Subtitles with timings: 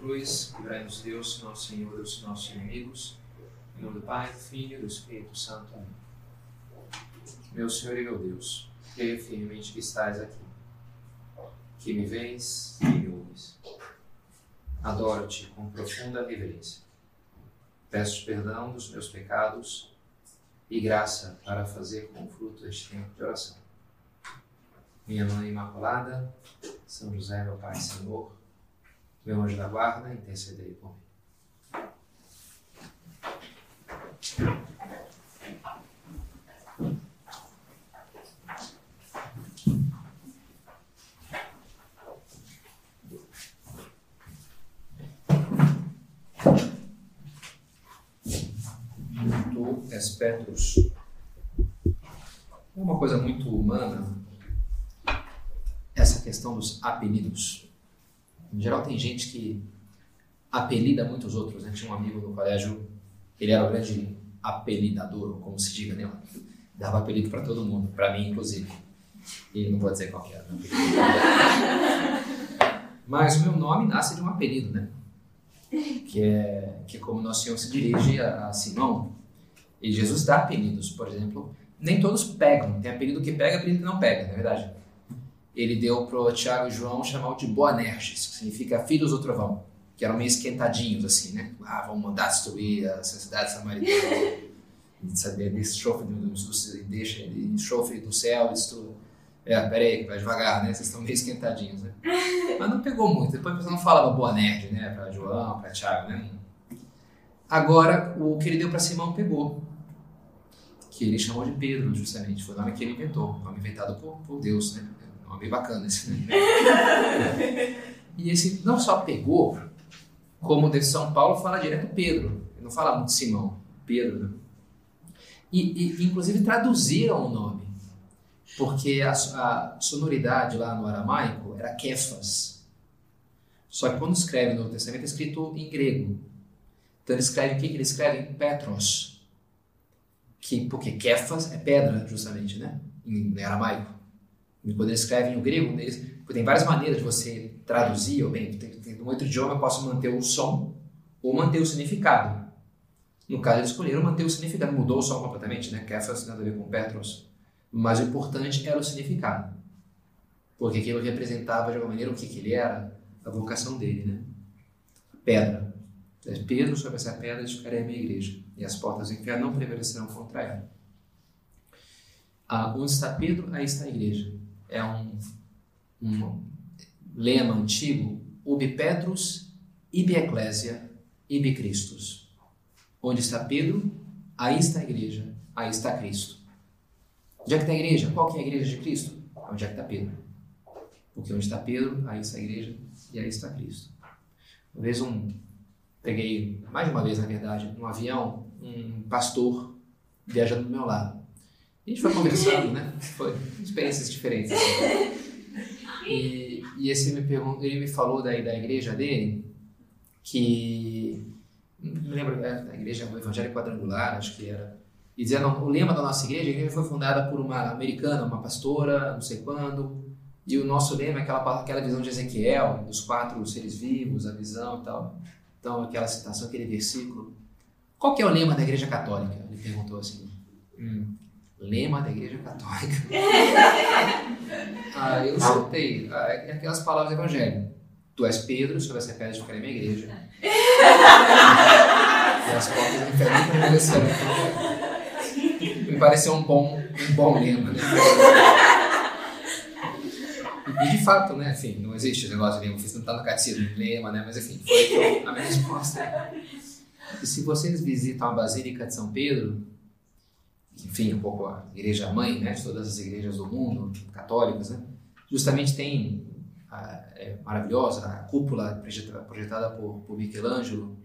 [0.00, 3.18] cruz, livrai-nos Deus, nosso Senhor, dos nossos inimigos.
[3.76, 5.74] Em nome do Pai, do Filho e do Espírito Santo.
[5.74, 5.88] Amém.
[7.52, 10.38] Meu Senhor e meu Deus, creio firmemente que estás aqui,
[11.78, 13.58] que me vês e me ouves.
[14.82, 16.82] Adoro-te com profunda reverência.
[17.90, 19.94] Peço perdão dos meus pecados
[20.70, 23.58] e graça para fazer com fruto este tempo de oração.
[25.06, 26.32] Minha Mãe Imaculada,
[26.86, 28.39] São José, meu Pai Senhor,
[29.24, 31.10] meu anjo da guarda, intercedei por mim.
[49.52, 50.16] Tu és
[52.74, 54.16] uma coisa muito humana
[55.94, 57.69] essa questão dos apelidos.
[58.52, 59.62] Em geral, tem gente que
[60.50, 61.62] apelida muitos outros.
[61.62, 61.72] Né?
[61.74, 62.88] Tinha um amigo no colégio,
[63.38, 66.10] ele era o grande apelidador, como se diga, né?
[66.74, 68.70] Dava apelido para todo mundo, para mim, inclusive.
[69.54, 70.44] E não vou dizer qual que era.
[70.44, 70.58] Né?
[73.06, 74.88] Mas o meu nome nasce de um apelido, né?
[75.70, 79.12] Que é, que é como Nosso Senhor se dirige a, a Simão.
[79.80, 81.54] E Jesus dá apelidos, por exemplo.
[81.78, 82.80] Nem todos pegam.
[82.80, 84.70] Tem apelido que pega apelido que não pega, não é verdade?
[85.54, 89.64] Ele deu para Tiago e João chamar de Boanerges, que significa filhos do trovão,
[89.96, 91.52] que eram meio esquentadinhos, assim, né?
[91.64, 94.38] Ah, vamos mandar destruir essa cidade samaritana,
[95.14, 98.94] saber desse enxofre do, deixa enxofre do céu, destrua.
[99.44, 100.72] É, peraí, vai devagar, né?
[100.72, 101.92] Vocês estão meio esquentadinhos, né?
[102.58, 103.32] Mas não pegou muito.
[103.32, 104.90] Depois a pessoa não falava boa nerd, né?
[104.90, 106.30] Para João, para Tiago, né?
[107.48, 109.62] Agora, o que ele deu para Simão pegou.
[110.90, 112.44] Que ele chamou de Pedro, justamente.
[112.44, 113.30] Foi o nome que ele inventou.
[113.30, 114.86] O nome inventado por, por Deus, né?
[115.30, 116.26] Nome bacana esse nome.
[118.18, 119.58] e esse não só pegou,
[120.40, 124.18] como de São Paulo fala direto Pedro, ele não fala muito Simão, Pedro.
[124.18, 124.30] Né?
[125.52, 127.68] E, e, inclusive traduziram o nome,
[128.56, 132.64] porque a, a, sonoridade lá no aramaico era Kefas.
[133.68, 136.18] Só que quando escreve no Testamento é escrito em grego.
[137.02, 138.34] Então ele escreve o que, ele escreve?
[138.34, 139.20] Petros.
[140.40, 142.80] Que, porque Kefas é pedra, justamente, né?
[143.06, 143.99] Em, em aramaico.
[144.62, 148.70] Quando eles escrevem o grego, eles, tem várias maneiras de você traduzir, ou bem, tem,
[148.70, 150.76] tem, outro idioma eu posso manter o som
[151.22, 152.50] ou manter o significado.
[153.28, 155.84] No caso, eles escolheram manter o significado, mudou o som completamente, né?
[155.84, 157.30] Kefas nada a ver com Petros.
[157.70, 159.54] Mas o importante era o significado.
[160.58, 164.22] Porque aquilo representava, de alguma maneira, o que, que ele era, a vocação dele, né?
[165.24, 165.74] Pedra.
[166.46, 170.06] Pedro, sobre essa pedra, edificarei a minha igreja, e as portas do inferno não prevalecerão
[170.06, 170.70] contra ela.
[172.46, 174.39] Ah, onde está Pedro, aí está a igreja
[174.70, 175.18] é um,
[176.00, 176.42] um
[177.14, 179.52] lema antigo, ubi Petrus,
[179.92, 180.90] ibi Ecclesia,
[181.28, 182.32] ibi Christus.
[183.02, 183.90] Onde está Pedro,
[184.38, 186.38] aí está a igreja, aí está Cristo.
[187.38, 188.10] Onde é que está a igreja?
[188.12, 189.22] Qual que é a igreja de Cristo?
[189.34, 190.12] Onde é que está Pedro?
[191.14, 192.76] Porque onde está Pedro, aí está a igreja
[193.12, 193.90] e aí está Cristo.
[194.74, 195.32] Uma vez um,
[196.02, 199.74] peguei, mais de uma vez na verdade, num avião, um pastor
[200.26, 201.19] viajando do meu lado.
[201.86, 202.92] A gente foi conversando, né?
[203.00, 204.52] Foi experiências diferentes.
[206.06, 209.44] E, e esse me perguntou, ele me falou daí da igreja dele,
[210.24, 211.24] que
[211.78, 214.76] me lembro é, da igreja evangélica quadrangular, acho que era.
[215.16, 218.42] E dizendo, o lema da nossa igreja, a igreja foi fundada por uma americana, uma
[218.42, 220.04] pastora, não sei quando,
[220.46, 224.32] e o nosso lema é aquela, aquela visão de Ezequiel, dos quatro seres vivos, a
[224.32, 225.20] visão e tal.
[225.58, 227.34] Então, aquela citação, aquele versículo.
[227.98, 229.36] Qual que é o lema da igreja católica?
[229.50, 230.28] Ele perguntou assim.
[230.78, 231.14] Hum,
[231.60, 232.96] lema da Igreja Católica.
[234.96, 237.70] ah, eu soltei aquelas palavras do Evangelho.
[238.16, 240.08] Tu és Pedro, sobre essa pedra ficarei minha igreja.
[240.42, 240.46] e
[242.56, 244.06] as portas do inferno permanecerão.
[245.60, 247.70] Me pareceu um bom, um bom lema.
[247.70, 247.80] Né?
[250.82, 253.68] E de fato, né, enfim, não existe esse negócio de lema, não está no catecismo,
[253.76, 256.32] lema, né, mas enfim, foi a minha resposta.
[257.22, 259.62] E se vocês visitam a Basílica de São Pedro,
[260.84, 264.82] enfim, um pouco a igreja mãe né, de todas as igrejas do mundo, católicas, né,
[265.30, 266.26] justamente tem
[266.70, 268.82] a, é maravilhosa a cúpula
[269.26, 270.98] projetada, por, por Michelangelo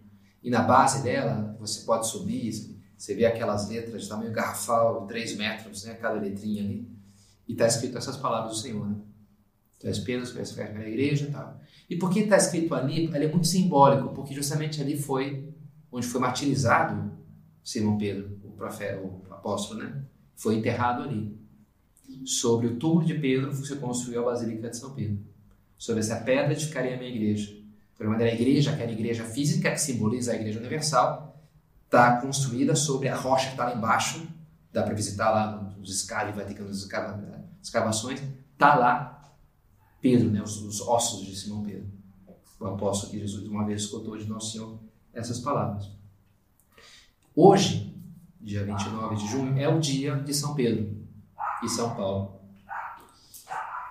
[0.43, 2.51] e na base dela você pode subir,
[2.97, 6.89] você vê aquelas letras de tamanho garrafal, 3 metros, né, cada letrinha ali,
[7.47, 8.95] e está escrito essas palavras do Senhor, né?
[9.79, 11.59] Tu és Pedro, tu és na igreja e tal.
[11.89, 13.05] E por que está escrito ali?
[13.13, 15.53] Ele é muito simbólico, porque justamente ali foi
[15.91, 17.11] onde foi martirizado
[17.65, 20.03] Simão Pedro, o profeta, o apóstolo, né?
[20.35, 21.35] Foi enterrado ali.
[22.23, 25.17] Sobre o túmulo de Pedro se construiu a Basílica de São Pedro.
[25.75, 27.51] Sobre essa pedra edificaria a minha igreja.
[27.99, 31.43] De maneira, a igreja, aquela igreja física que simboliza a igreja universal,
[31.85, 34.27] está construída sobre a rocha que está lá embaixo.
[34.71, 36.61] Dá para visitar lá nos escalhos, vai ter que
[37.61, 38.21] escavações.
[38.53, 39.33] Está lá
[39.99, 41.87] Pedro, né, os, os, ossos de Simão Pedro.
[42.59, 44.79] O apóstolo que Jesus uma vez escutou de Nosso Senhor
[45.11, 45.89] essas palavras.
[47.37, 47.93] Hoje,
[48.39, 50.95] dia 29 de junho, é o dia de São Pedro
[51.61, 52.39] e São Paulo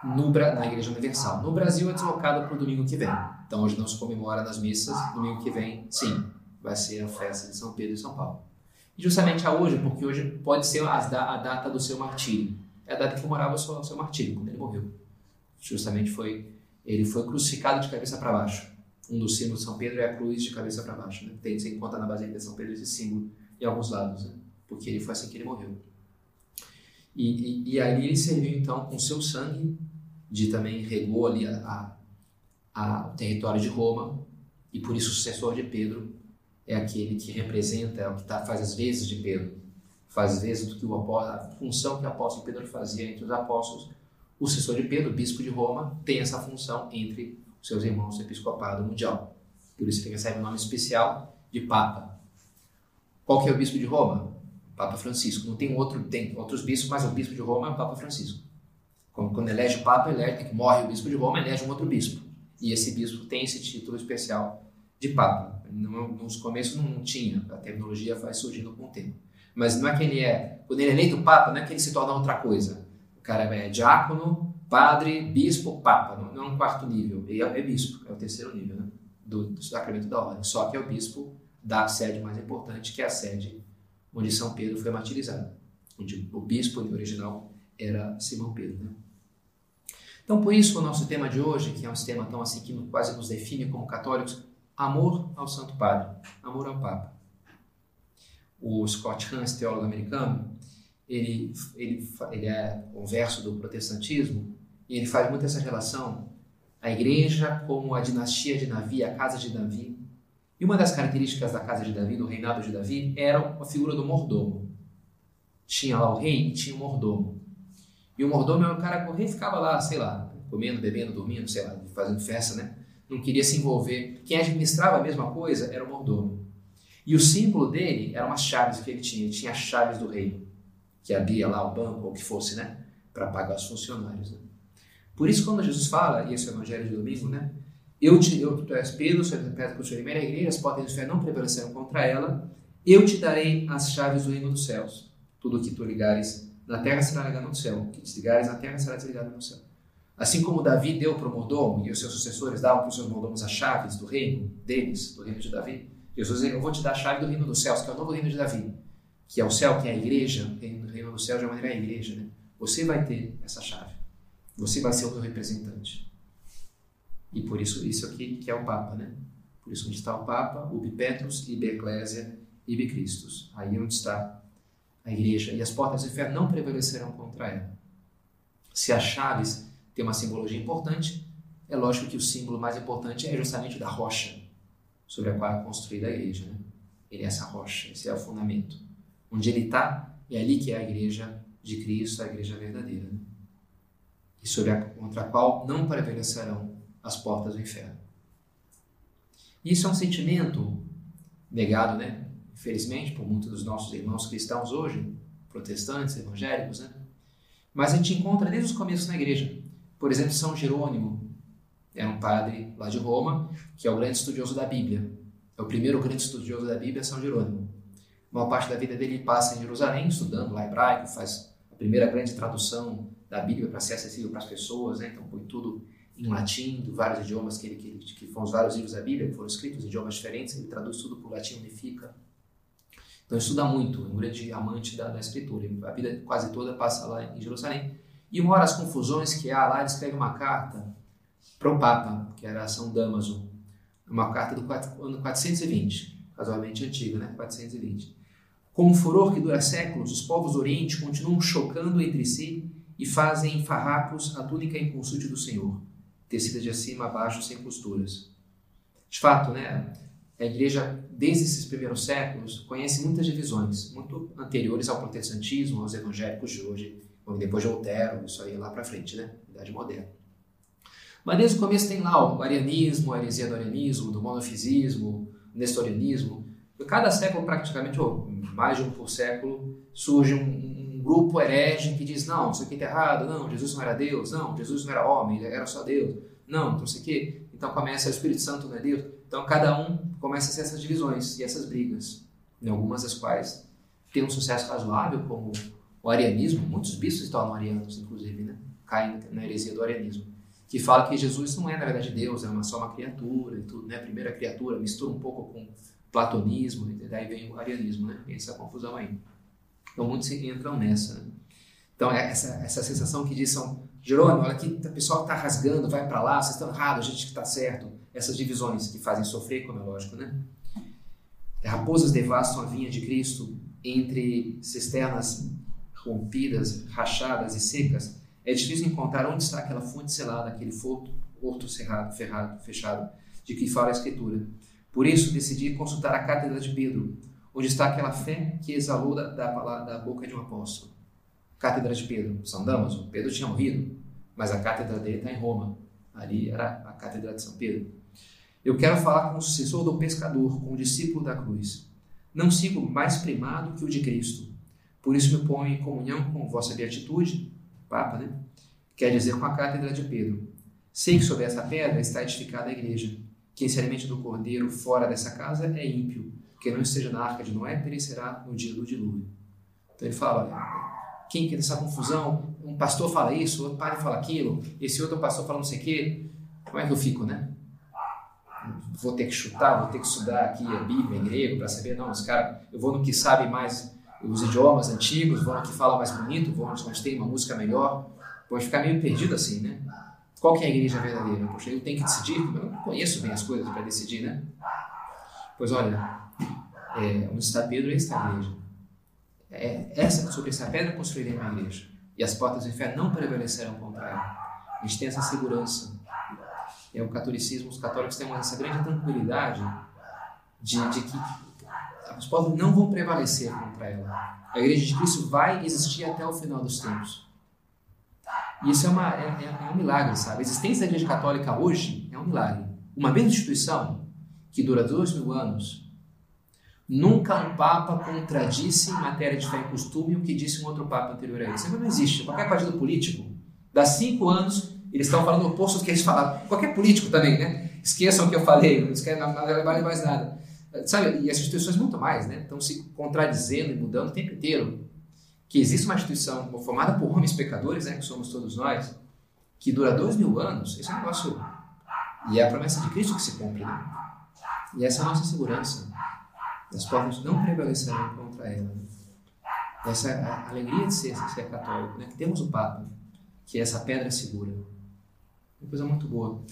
[0.02, 1.42] no, na Igreja Universal.
[1.42, 3.10] No Brasil é deslocado para o domingo que vem.
[3.46, 6.24] Então hoje não se comemora nas missas, domingo que vem, sim,
[6.62, 8.40] vai ser a festa de São Pedro e São Paulo.
[8.96, 12.58] E justamente a hoje, porque hoje pode ser a, a data do seu martírio.
[12.86, 14.90] É a data que comemorava o seu, o seu martírio, quando ele morreu.
[15.60, 16.50] Justamente foi,
[16.82, 18.73] ele foi crucificado de cabeça para baixo.
[19.10, 21.26] Um dos símbolos de São Pedro é a cruz de cabeça para baixo.
[21.26, 21.32] Né?
[21.42, 23.30] Tem, você encontra na Basílica de São Pedro esse símbolo
[23.60, 24.32] em alguns lados, né?
[24.66, 25.76] porque ele foi assim que ele morreu.
[27.14, 29.78] E, e, e ali ele serviu então com seu sangue,
[30.30, 31.94] de também regou ali a, a
[32.74, 34.26] a, o território de Roma,
[34.72, 36.12] e por isso o sucessor de Pedro
[36.66, 39.56] é aquele que representa, é o que tá, faz as vezes de Pedro,
[40.08, 43.24] faz as vezes do que o apóstolo, a função que o apóstolo Pedro fazia entre
[43.24, 43.90] os apóstolos.
[44.40, 48.84] O sucessor de Pedro, bispo de Roma, tem essa função entre seus irmãos do episcopado
[48.84, 49.36] mundial.
[49.76, 52.20] Por isso ele recebe o nome especial de Papa.
[53.24, 54.34] Qual que é o bispo de Roma?
[54.76, 55.48] Papa Francisco.
[55.48, 58.44] Não tem outro, tem outros bispos, mas o bispo de Roma é o Papa Francisco.
[59.12, 62.20] Quando elege o Papa, elege, morre o bispo de Roma, elege um outro bispo.
[62.60, 64.64] E esse bispo tem esse título especial
[65.00, 65.62] de Papa.
[65.70, 69.16] Nos começos não tinha, a terminologia vai surgindo com o tempo.
[69.54, 71.80] Mas não é que ele é, quando ele é eleito Papa, não é que ele
[71.80, 72.86] se torna outra coisa.
[73.16, 76.16] O cara é diácono, padre, bispo, Papa.
[76.16, 78.88] Não, não é um quarto nível, é, é bispo, é o terceiro nível né?
[79.24, 80.42] do, do sacramento da ordem.
[80.42, 83.62] Só que é o bispo da sede mais importante, que é a sede
[84.12, 85.52] onde São Pedro foi martirizado.
[85.96, 88.82] Onde o bispo original era Simão Pedro.
[88.82, 88.90] Né?
[90.24, 92.76] Então, por isso, o nosso tema de hoje, que é um tema tão assim que
[92.88, 94.42] quase nos define como católicos,
[94.76, 97.12] amor ao Santo Padre, amor ao Papa.
[98.60, 100.58] O Scott Hans, teólogo americano,
[101.08, 104.53] ele, ele, ele é o verso do protestantismo
[104.88, 106.32] e ele faz muito essa relação
[106.84, 109.98] a igreja como a dinastia de Davi, a casa de Davi.
[110.60, 113.96] E uma das características da casa de Davi, do reinado de Davi, era a figura
[113.96, 114.70] do mordomo.
[115.66, 117.40] Tinha lá o rei e tinha o mordomo.
[118.18, 121.14] E o mordomo era o cara que o rei ficava lá, sei lá, comendo, bebendo,
[121.14, 122.76] dormindo, sei lá, fazendo festa, né?
[123.08, 124.22] Não queria se envolver.
[124.26, 126.46] Quem administrava a mesma coisa era o mordomo.
[127.06, 129.24] E o símbolo dele eram as chaves que ele tinha.
[129.24, 130.46] Ele tinha as chaves do reino,
[131.02, 132.84] que abria lá o banco, ou o que fosse, né?
[133.12, 134.32] Para pagar os funcionários.
[134.32, 134.38] Né?
[135.16, 137.50] Por isso, quando Jesus fala, e esse é o Evangelho de domingo, né?
[138.00, 140.94] Eu te, eu, tu és Pedro, sou pedra que o Senhor a igreja, as portas
[141.06, 142.50] não prevalecerão contra ela.
[142.84, 145.10] Eu te darei as chaves do reino dos céus.
[145.40, 147.80] Tudo o que tu ligares na terra será ligado no céu.
[147.80, 149.58] O que desligares na terra será desligado no céu.
[150.16, 153.08] Assim como Davi deu para o mordomo e os seus sucessores davam para os seus
[153.08, 156.82] mordomos as chaves do reino deles, do reino de Davi, Jesus disse: Eu vou te
[156.82, 158.72] dar a chave do reino dos céus, que é o novo reino de Davi,
[159.26, 161.54] que é o céu, que é a igreja, o reino, reino dos céus de uma
[161.54, 162.14] maneira é a igreja.
[162.14, 162.26] Né?
[162.58, 163.93] Você vai ter essa chave.
[164.56, 166.10] Você vai ser o meu representante.
[167.32, 169.12] E por isso, isso aqui que é o Papa, né?
[169.62, 173.50] Por isso, onde está o Papa, ubi Petrus, ibi Ecclesia, ibi Christus.
[173.54, 174.42] Aí é onde está
[175.04, 175.52] a igreja.
[175.52, 177.78] E as portas do inferno não prevalecerão contra ela.
[178.72, 181.26] Se as chaves têm uma simbologia importante,
[181.68, 184.42] é lógico que o símbolo mais importante é justamente da rocha
[185.06, 186.46] sobre a qual é construída a igreja.
[186.46, 186.56] Né?
[187.10, 188.76] Ele é essa rocha, esse é o fundamento.
[189.30, 193.06] Onde ele está, é ali que é a igreja de Cristo, a igreja verdadeira.
[193.06, 193.18] Né?
[194.44, 197.98] E sobre a, contra a qual não prevalecerão as portas do inferno.
[199.64, 200.84] Isso é um sentimento
[201.50, 202.24] negado, né?
[202.54, 205.14] infelizmente, por muitos dos nossos irmãos cristãos hoje,
[205.48, 206.90] protestantes, evangélicos, né?
[207.74, 209.60] Mas a gente encontra desde os começos na igreja.
[209.98, 211.30] Por exemplo, São Jerônimo
[211.94, 215.12] era um padre lá de Roma, que é o grande estudioso da Bíblia.
[215.58, 217.68] É o primeiro grande estudioso da Bíblia, São Jerônimo.
[218.32, 222.34] Uma parte da vida dele passa em Jerusalém, estudando lá hebraico, faz a primeira grande
[222.34, 225.10] tradução da Bíblia para ser acessível para as pessoas, né?
[225.12, 225.84] então põe tudo
[226.16, 229.34] em latim, vários idiomas que ele que, que foram os vários livros da Bíblia que
[229.34, 232.14] foram escritos em idiomas diferentes, ele traduz tudo para o latim, unifica.
[233.26, 235.68] Então estuda muito, é um grande amante da, da escritura.
[235.88, 237.98] A vida quase toda passa lá em Jerusalém.
[238.30, 240.94] E uma hora as confusões que há lá, ele escreve uma carta
[241.58, 243.48] para o Papa, que era São Damaso,
[244.08, 244.72] uma carta do
[245.02, 247.32] ano 420, casualmente antiga, né?
[247.34, 248.14] 420.
[248.72, 253.06] Com um furor que dura séculos, os povos do Oriente continuam chocando entre si e
[253.06, 255.80] fazem em farrapos a túnica impulsute do Senhor,
[256.28, 258.30] tecida de cima a baixo sem costuras.
[259.08, 259.92] De fato, né?
[260.38, 266.50] a igreja, desde esses primeiros séculos, conhece muitas divisões, muito anteriores ao protestantismo, aos evangélicos
[266.50, 267.00] de hoje,
[267.38, 269.30] depois de Lutero, isso aí lá para frente, né?
[269.48, 270.08] Idade moderna.
[271.24, 275.58] Mas desde o começo tem lá o arianismo, a heresia do arianismo, do monofisismo, o
[275.58, 276.44] nestorianismo.
[276.86, 282.26] Cada século, praticamente, ou mais de um por século, surge um grupo herege que diz:
[282.26, 285.36] não, isso aqui está errado, não, Jesus não era Deus, não, Jesus não era homem,
[285.38, 286.16] ele era só Deus,
[286.48, 287.42] não, não sei o quê.
[287.52, 289.04] Então começa o Espírito Santo não é Deus.
[289.28, 292.24] Então cada um começa a ser essas divisões e essas brigas,
[292.60, 293.68] em algumas das quais
[294.12, 295.52] tem um sucesso razoável, como
[296.02, 298.56] o arianismo, muitos bispos tornam arianos, inclusive, né?
[298.86, 300.26] caem na heresia do arianismo,
[300.68, 303.62] que fala que Jesus não é, na verdade, Deus, é uma, só uma criatura e
[303.62, 303.98] tudo, né?
[303.98, 305.66] Primeira criatura, mistura um pouco com
[306.12, 308.20] platonismo, e daí vem o arianismo, né?
[308.28, 309.18] Essa confusão aí.
[309.94, 311.30] Então muitos entram nessa, né?
[311.96, 315.88] Então é essa, essa sensação que diz são Jerônimo, olha aqui, o pessoal está rasgando,
[315.88, 317.90] vai para lá, vocês estão errados, a gente que está certo.
[318.12, 320.34] Essas divisões que fazem sofrer, como é lógico, né?
[321.64, 325.50] Raposas devastam a vinha de Cristo entre cisternas
[326.04, 328.20] rompidas, rachadas e secas.
[328.44, 330.72] É difícil encontrar onde está aquela fonte selada, aquele
[331.40, 333.10] horto cerrado, ferrado, fechado,
[333.42, 334.46] de que fala a Escritura.
[334.92, 337.16] Por isso, decidi consultar a cátedra de Pedro,
[337.54, 340.92] onde está aquela fé que exalou da, da, da boca de um apóstolo.
[341.58, 343.96] Cátedra de Pedro, São Damaso, Pedro tinha morrido,
[344.34, 345.78] mas a cátedra dele está em Roma.
[346.12, 347.92] Ali era a cátedra de São Pedro.
[348.64, 351.88] Eu quero falar com o sucessor do pescador, com o discípulo da cruz.
[352.32, 354.52] Não sigo mais primado que o de Cristo.
[355.00, 357.52] Por isso me ponho em comunhão com vossa beatitude,
[357.88, 358.32] Papa, né?
[358.96, 360.48] Quer dizer, com a cátedra de Pedro.
[360.92, 363.16] Sei que sobre essa pedra está edificada a igreja.
[363.54, 366.32] Quem se alimente do cordeiro fora dessa casa é ímpio.
[366.64, 369.28] Quem não esteja na arca de Noé perecerá no dia do dilúvio.
[369.94, 370.48] Então ele fala,
[371.28, 372.54] quem que essa confusão?
[372.64, 375.82] Um pastor fala isso, outro padre fala aquilo, esse outro pastor fala não sei o
[375.82, 376.26] quê.
[376.64, 377.50] Como é que eu fico, né?
[378.94, 381.98] Vou ter que chutar, vou ter que estudar aqui a Bíblia em grego para saber,
[381.98, 385.72] não, os caras, eu vou no que sabe mais os idiomas antigos, vou no que
[385.72, 388.08] fala mais bonito, vou onde tem uma música melhor.
[388.48, 389.82] Pode ficar meio perdido assim, né?
[390.40, 391.46] Qual que é a igreja verdadeira?
[391.46, 394.42] Poxa, eu tenho que decidir, eu não conheço bem as coisas para decidir, né?
[395.58, 396.13] Pois olha,
[396.96, 398.54] é, onde está Pedro, aí está a igreja.
[399.50, 401.86] É, essa, sobre essa pedra construirei uma igreja.
[402.18, 404.78] E as portas do inferno não prevalecerão contra ela.
[404.80, 405.92] A gente tem essa segurança.
[406.92, 409.62] É o catolicismo, os católicos têm essa grande tranquilidade
[410.60, 411.18] de, de que
[412.08, 414.48] as portas não vão prevalecer contra ela.
[414.52, 417.26] A igreja de Cristo vai existir até o final dos tempos.
[418.64, 420.38] E isso é, uma, é, é, é um milagre, sabe?
[420.38, 422.64] A existência da igreja católica hoje é um milagre.
[422.96, 424.06] Uma mesma instituição
[424.52, 425.83] que dura dois mil anos,
[426.88, 430.86] Nunca um Papa contradisse em matéria de fé e costume o que disse um outro
[430.86, 431.54] Papa anterior a ele.
[431.54, 432.24] Isso não existe.
[432.24, 433.24] Qualquer partido político,
[433.72, 436.46] dá cinco anos, eles estão falando o oposto do que eles falaram.
[436.46, 437.70] Qualquer político também, né?
[437.82, 440.38] Esqueçam o que eu falei, não esquecem, não vale mais nada.
[440.86, 442.42] Sabe, e as instituições muito mais, né?
[442.42, 444.86] Estão se contradizendo e mudando o tempo inteiro.
[445.48, 447.96] Que existe uma instituição formada por homens pecadores, né?
[447.96, 448.94] Que somos todos nós,
[449.58, 451.40] que dura dois mil anos, isso é um negócio.
[452.30, 453.84] E é a promessa de Cristo que se cumpre, né?
[454.76, 455.88] E essa é a nossa segurança
[456.72, 458.74] as portas não prevalecerão contra ela.
[459.84, 462.06] Essa é alegria de ser, ser católico, né?
[462.06, 462.88] que temos o Papa,
[463.44, 464.52] que é essa pedra segura.
[465.60, 466.42] Uma coisa muito boa.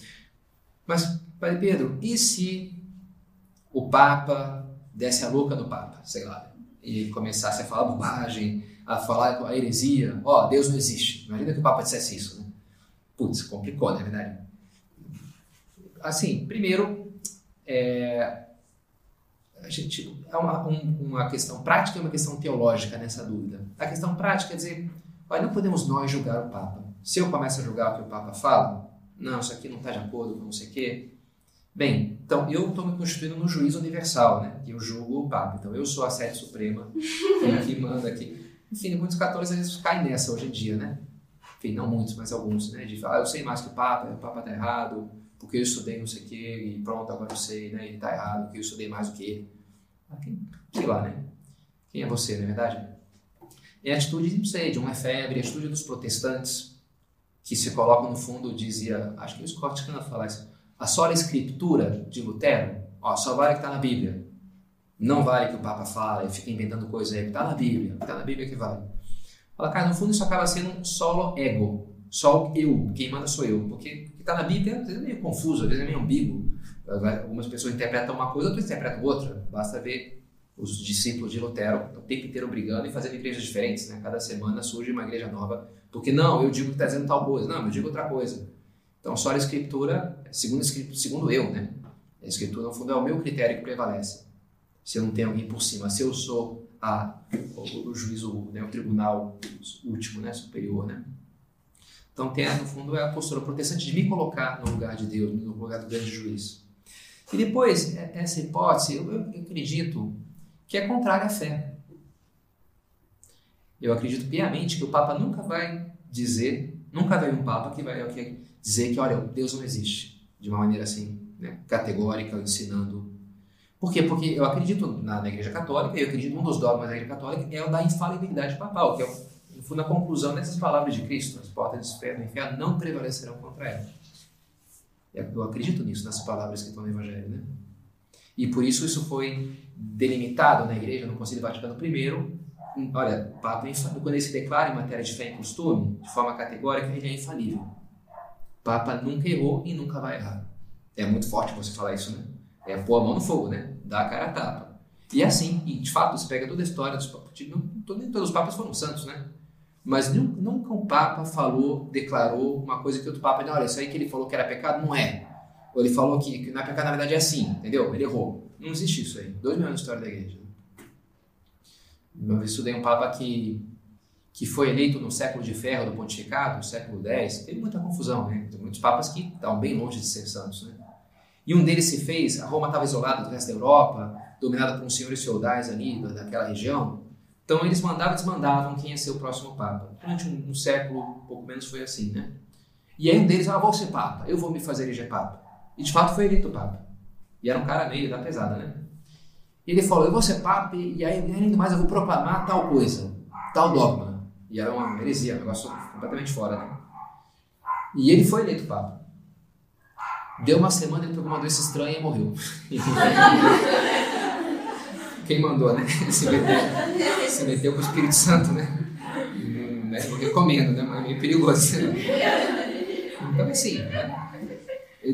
[0.85, 2.79] Mas, Padre Pedro, e se
[3.71, 8.99] o Papa desse a louca do Papa, sei lá, e começasse a falar bobagem, a
[8.99, 11.27] falar a heresia, ó, oh, Deus não existe.
[11.27, 12.47] Imagina que o Papa dissesse isso, né?
[13.17, 14.39] Putz, complicou, não é verdade?
[16.01, 17.13] Assim, primeiro,
[17.65, 18.43] é,
[19.63, 23.65] a gente é uma, um, uma questão prática e uma questão teológica nessa dúvida.
[23.79, 24.91] A questão prática é dizer,
[25.29, 26.83] olha, não podemos nós julgar o Papa.
[27.01, 29.91] Se eu começo a julgar o que o Papa fala, não, isso aqui não está
[29.91, 31.09] de acordo com não sei o quê.
[31.73, 34.61] Bem, então eu estou me constituindo no juiz universal, né?
[34.63, 35.57] Que eu julgo o Papa.
[35.59, 36.91] Então eu sou a sede suprema
[37.65, 38.43] que manda aqui.
[38.71, 40.99] Enfim, muitos católicos às vezes caem nessa hoje em dia, né?
[41.57, 42.85] Enfim, não muitos, mas alguns, né?
[42.85, 45.09] De falar, ah, eu sei mais que o Papa, o Papa está errado,
[45.43, 47.85] porque eu estudei não sei o quê, e pronto, agora eu sei, né?
[47.85, 49.53] Ele está errado, porque eu estudei mais do que ele.
[50.09, 51.23] Ah, quem, lá, né?
[51.89, 52.87] Quem é você, não é verdade?
[53.83, 56.81] É a atitude, não sei, de um efebre, a atitude dos protestantes,
[57.43, 61.13] que se colocam no fundo, dizia, acho que o Scott Cana fala isso, a sola
[61.13, 64.25] escritura de Lutero, ó, só vale o que está na Bíblia.
[64.97, 68.17] Não vale que o Papa fala e fica inventando coisa aí, está na Bíblia, está
[68.17, 68.85] na Bíblia que vale.
[69.55, 73.43] Fala, cara, no fundo isso acaba sendo um solo ego, só eu, quem manda sou
[73.43, 75.99] eu, porque que está na Bíblia, às vezes é meio confuso, às vezes é meio
[75.99, 76.47] ambíguo.
[76.87, 79.47] Algumas pessoas interpretam uma coisa, outras interpretam outra.
[79.51, 80.23] Basta ver
[80.55, 83.89] os discípulos de Lutero o tempo inteiro brigando e fazendo igrejas diferentes.
[83.89, 83.99] Né?
[83.99, 85.67] Cada semana surge uma igreja nova.
[85.91, 87.47] Porque não, eu digo que está dizendo tal coisa.
[87.47, 88.47] Não, eu digo outra coisa.
[88.99, 91.73] Então, só a escritura, segundo, segundo eu, né?
[92.21, 94.27] A escritura, no fundo, é o meu critério que prevalece.
[94.83, 97.23] Se eu não tenho alguém por cima, se eu sou a,
[97.55, 99.39] o, o juízo, né, o tribunal
[99.83, 101.03] último, né, superior, né?
[102.13, 105.41] Então, tem, no fundo, é a postura protestante de me colocar no lugar de Deus,
[105.41, 106.63] no lugar do grande juiz.
[107.31, 110.15] E depois, é, essa hipótese, eu, eu acredito
[110.67, 111.73] que é contrária à fé.
[113.81, 118.07] Eu acredito piamente que o Papa nunca vai dizer, nunca vai um Papa que vai
[118.61, 123.11] dizer que, olha, Deus não existe, de uma maneira assim, né, categórica, ensinando.
[123.79, 124.03] Por quê?
[124.03, 127.13] Porque eu acredito na, na Igreja Católica, e eu acredito um dos dogmas da Igreja
[127.13, 129.32] Católica é o da infalibilidade papal, que é o
[129.63, 133.37] no fundo, a conclusão dessas palavras de Cristo, as portas do inferno, inferno não prevalecerão
[133.37, 133.89] contra ela.
[135.13, 137.43] Eu acredito nisso, nessas palavras que estão no Evangelho, né?
[138.37, 142.91] E por isso isso foi delimitado na igreja, no Concílio Vaticano I.
[142.93, 146.35] Olha, Papa, é quando ele se declara em matéria de fé e costume, de forma
[146.35, 147.65] categórica, ele é infalível.
[148.63, 150.45] Papa nunca errou e nunca vai errar.
[150.97, 152.23] É muito forte você falar isso, né?
[152.65, 153.77] É pôr a mão no fogo, né?
[153.85, 154.79] Dar a cara a tapa.
[155.13, 157.31] E é assim, e de fato, você pega toda a história dos papas,
[157.85, 159.29] todos os papas foram santos, né?
[159.83, 163.87] Mas nunca um Papa falou, declarou uma coisa que outro Papa, não, olha, isso aí
[163.87, 165.27] que ele falou que era pecado não é.
[165.75, 167.93] Ou ele falou que, que não é pecado, na verdade é assim, entendeu?
[167.93, 168.49] Ele errou.
[168.57, 169.29] Não existe isso aí.
[169.29, 170.39] Dois mil anos de história da igreja.
[172.25, 173.61] Eu estudei um Papa que,
[174.31, 177.39] que foi eleito no século de ferro do pontificado, século X.
[177.39, 178.47] Teve muita confusão, né?
[178.49, 180.75] Tem muitos papas que estavam bem longe de ser santos, né?
[181.45, 184.85] E um deles se fez, a Roma estava isolada do resto da Europa, dominada por
[184.85, 187.03] uns senhores feudais ali daquela região,
[187.45, 189.91] então eles mandavam e desmandavam quem ia ser o próximo Papa.
[189.99, 192.31] Durante um, um século, pouco menos, foi assim, né?
[192.97, 195.41] E aí um deles, ah, vou ser Papa, eu vou me fazer eleger Papa.
[195.77, 196.85] E de fato foi eleito Papa.
[197.41, 198.73] E era um cara meio da pesada, né?
[199.65, 202.69] E ele falou, eu vou ser Papa e aí, ainda mais, eu vou proclamar tal
[202.69, 203.13] coisa,
[203.53, 204.23] tal dogma.
[204.49, 206.77] E era uma heresia, um negócio completamente fora, né?
[207.95, 209.01] E ele foi eleito Papa.
[210.43, 212.33] Deu uma semana, ele pegou uma doença estranha e morreu.
[215.27, 215.85] Quem mandou, né?
[216.11, 216.47] Se meteu,
[217.29, 218.83] se meteu com o Espírito Santo, né?
[219.93, 219.99] né?
[220.07, 220.81] Eu recomendo, né?
[220.83, 221.77] Mas é meio perigoso.
[223.33, 223.79] Então, assim,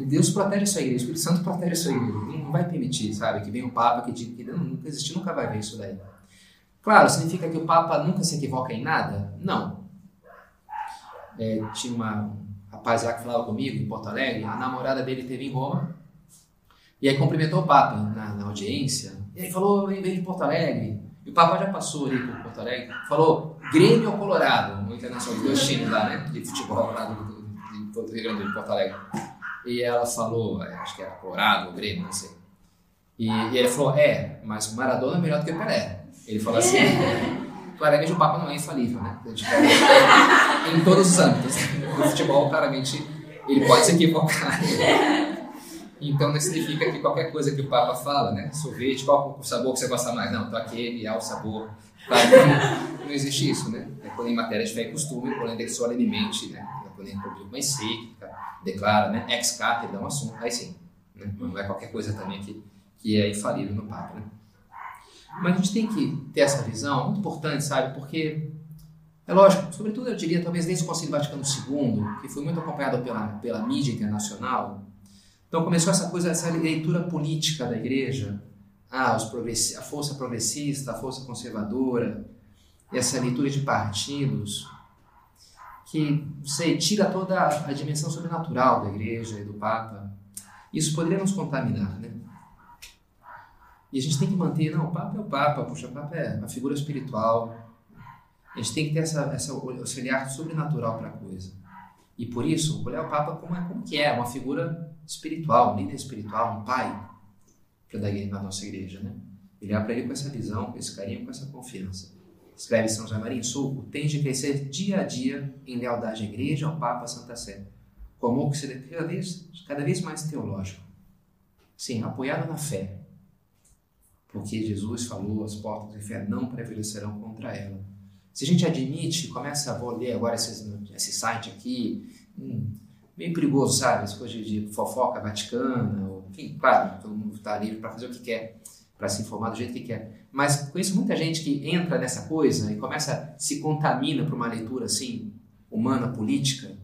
[0.08, 2.14] Deus protege a sua igreja, o Espírito Santo protege a sua igreja.
[2.14, 5.34] Não vai permitir, sabe, que venha um Papa que diga que não, nunca existiu, nunca
[5.34, 5.98] vai ver isso daí.
[6.82, 9.34] Claro, significa que o Papa nunca se equivoca em nada?
[9.40, 9.80] Não.
[11.38, 15.24] É, tinha uma, um rapaz lá que falava comigo em Porto Alegre, a namorada dele
[15.24, 15.96] teve em Roma,
[17.02, 20.44] e aí cumprimentou o Papa na, na audiência, e aí falou, em vez de Porto
[20.44, 24.96] Alegre, e o Papa já passou ali por Porto Alegre, falou Grêmio ou Colorado, no
[24.96, 28.72] Internacional, dois times lá, né, de futebol lá do, do, do Rio Grande de Porto
[28.72, 28.96] Alegre.
[29.64, 32.32] E ela falou, é, acho que era Colorado ou Grêmio, não sei.
[33.20, 36.00] E, e ele falou, é, mas o Maradona é melhor do que o Pelé.
[36.26, 36.78] Ele falou assim,
[37.78, 39.20] claramente o Papa não é infalível, né?
[40.74, 41.58] em todos os âmbitos.
[41.96, 43.06] No futebol, claramente,
[43.48, 44.60] ele pode se equivocar.
[46.02, 48.52] Então não significa que qualquer coisa que o Papa fala, né?
[48.52, 50.32] Sorvete, qual o sabor que você gosta mais?
[50.32, 51.70] Não, então aquele é o sabor.
[52.10, 53.88] Não, não, existe isso, né?
[54.04, 56.66] É em matéria de fé e costume, quando é solenemente, né?
[56.86, 58.32] É quando público mais encíclica,
[58.64, 59.26] declara, né?
[59.30, 60.76] Ex cátedra, um assunto, aí sim.
[61.16, 61.32] Né?
[61.38, 62.64] Não é qualquer coisa também que,
[62.98, 64.24] que é infalível no Papa, né?
[65.42, 67.94] Mas a gente tem que ter essa visão, muito importante, sabe?
[67.94, 68.50] Porque
[69.28, 73.04] é lógico, sobretudo eu diria, talvez desde o Concílio Vaticano II, que foi muito acompanhado
[73.04, 74.89] pela, pela mídia internacional,
[75.50, 78.42] então começou essa coisa, essa leitura política da igreja,
[78.90, 82.24] ah, os a força progressista, a força conservadora,
[82.94, 84.70] essa leitura de partidos,
[85.88, 90.12] que você tira toda a dimensão sobrenatural da igreja e do Papa.
[90.72, 92.12] Isso poderia nos contaminar, né?
[93.92, 96.16] E a gente tem que manter, não, o Papa é o Papa, puxa, o Papa
[96.16, 97.56] é uma figura espiritual.
[98.54, 101.54] A gente tem que ter essa, essa, esse olhar sobrenatural para a coisa.
[102.20, 105.78] E por isso, olhar o Papa como, é, como que é, uma figura espiritual, um
[105.78, 107.10] líder espiritual, um pai
[108.30, 109.16] na nossa igreja, né?
[109.62, 112.14] Olhar para ele com essa visão, com esse carinho, com essa confiança.
[112.58, 116.68] Escreve São José Maria Sulco, tem de crescer dia a dia em lealdade à igreja,
[116.68, 117.66] ao Papa, à Santa Sé,
[118.20, 120.84] com amor que seja cada vez, cada vez mais teológico.
[121.78, 123.00] Sim, apoiado na fé,
[124.28, 127.80] porque Jesus falou, as portas do inferno não prevalecerão contra ela.
[128.34, 132.72] Se a gente admite, começa a ler agora esse, esse site aqui, hum,
[133.18, 134.04] meio perigoso, sabe?
[134.04, 138.12] Essa coisa de, fofoca vaticana, ou, enfim, claro, todo mundo está livre para fazer o
[138.12, 138.62] que quer,
[138.98, 140.28] para se informar do jeito que quer.
[140.32, 144.86] Mas conheço muita gente que entra nessa coisa e começa, se contamina para uma leitura
[144.86, 145.34] assim,
[145.70, 146.78] humana, política,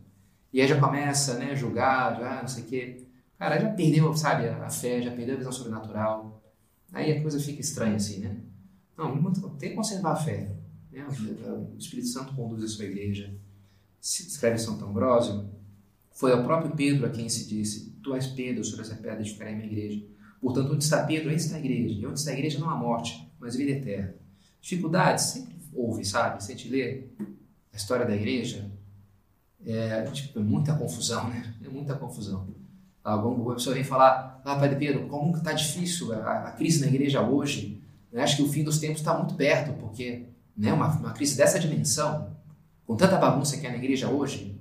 [0.51, 3.03] e aí já começa né, julgar, já não sei o quê.
[3.37, 6.41] Cara, já perdeu, sabe, a fé, já perdeu a visão sobrenatural.
[6.93, 8.37] Aí a coisa fica estranha assim, né?
[8.97, 9.21] Não,
[9.57, 10.49] tem que conservar a fé.
[10.95, 11.05] Né?
[11.49, 13.33] O Espírito Santo conduz a sua igreja.
[14.01, 15.49] Escreve Santo Ambrósio,
[16.11, 19.55] foi ao próprio Pedro a quem se disse: Tu és Pedro, sobre essa pedra edificarei
[19.55, 20.05] minha igreja.
[20.41, 21.93] Portanto, onde está Pedro, aí está a igreja.
[21.93, 24.15] E onde está a igreja, não há morte, mas vida eterna.
[24.61, 26.43] Dificuldades sempre houve, sabe?
[26.43, 27.03] Se a gente lê
[27.73, 28.71] a história da igreja,
[29.65, 31.53] é, tipo, é muita confusão, né?
[31.63, 32.47] É muita confusão.
[33.03, 37.21] Alguma pessoa vem falar, ah, Padre Pedro, como está difícil a, a, crise na igreja
[37.21, 37.81] hoje?
[38.11, 40.23] Eu acho que o fim dos tempos está muito perto, porque
[40.57, 42.35] né, uma, uma crise dessa dimensão,
[42.85, 44.59] com tanta bagunça que é na igreja hoje,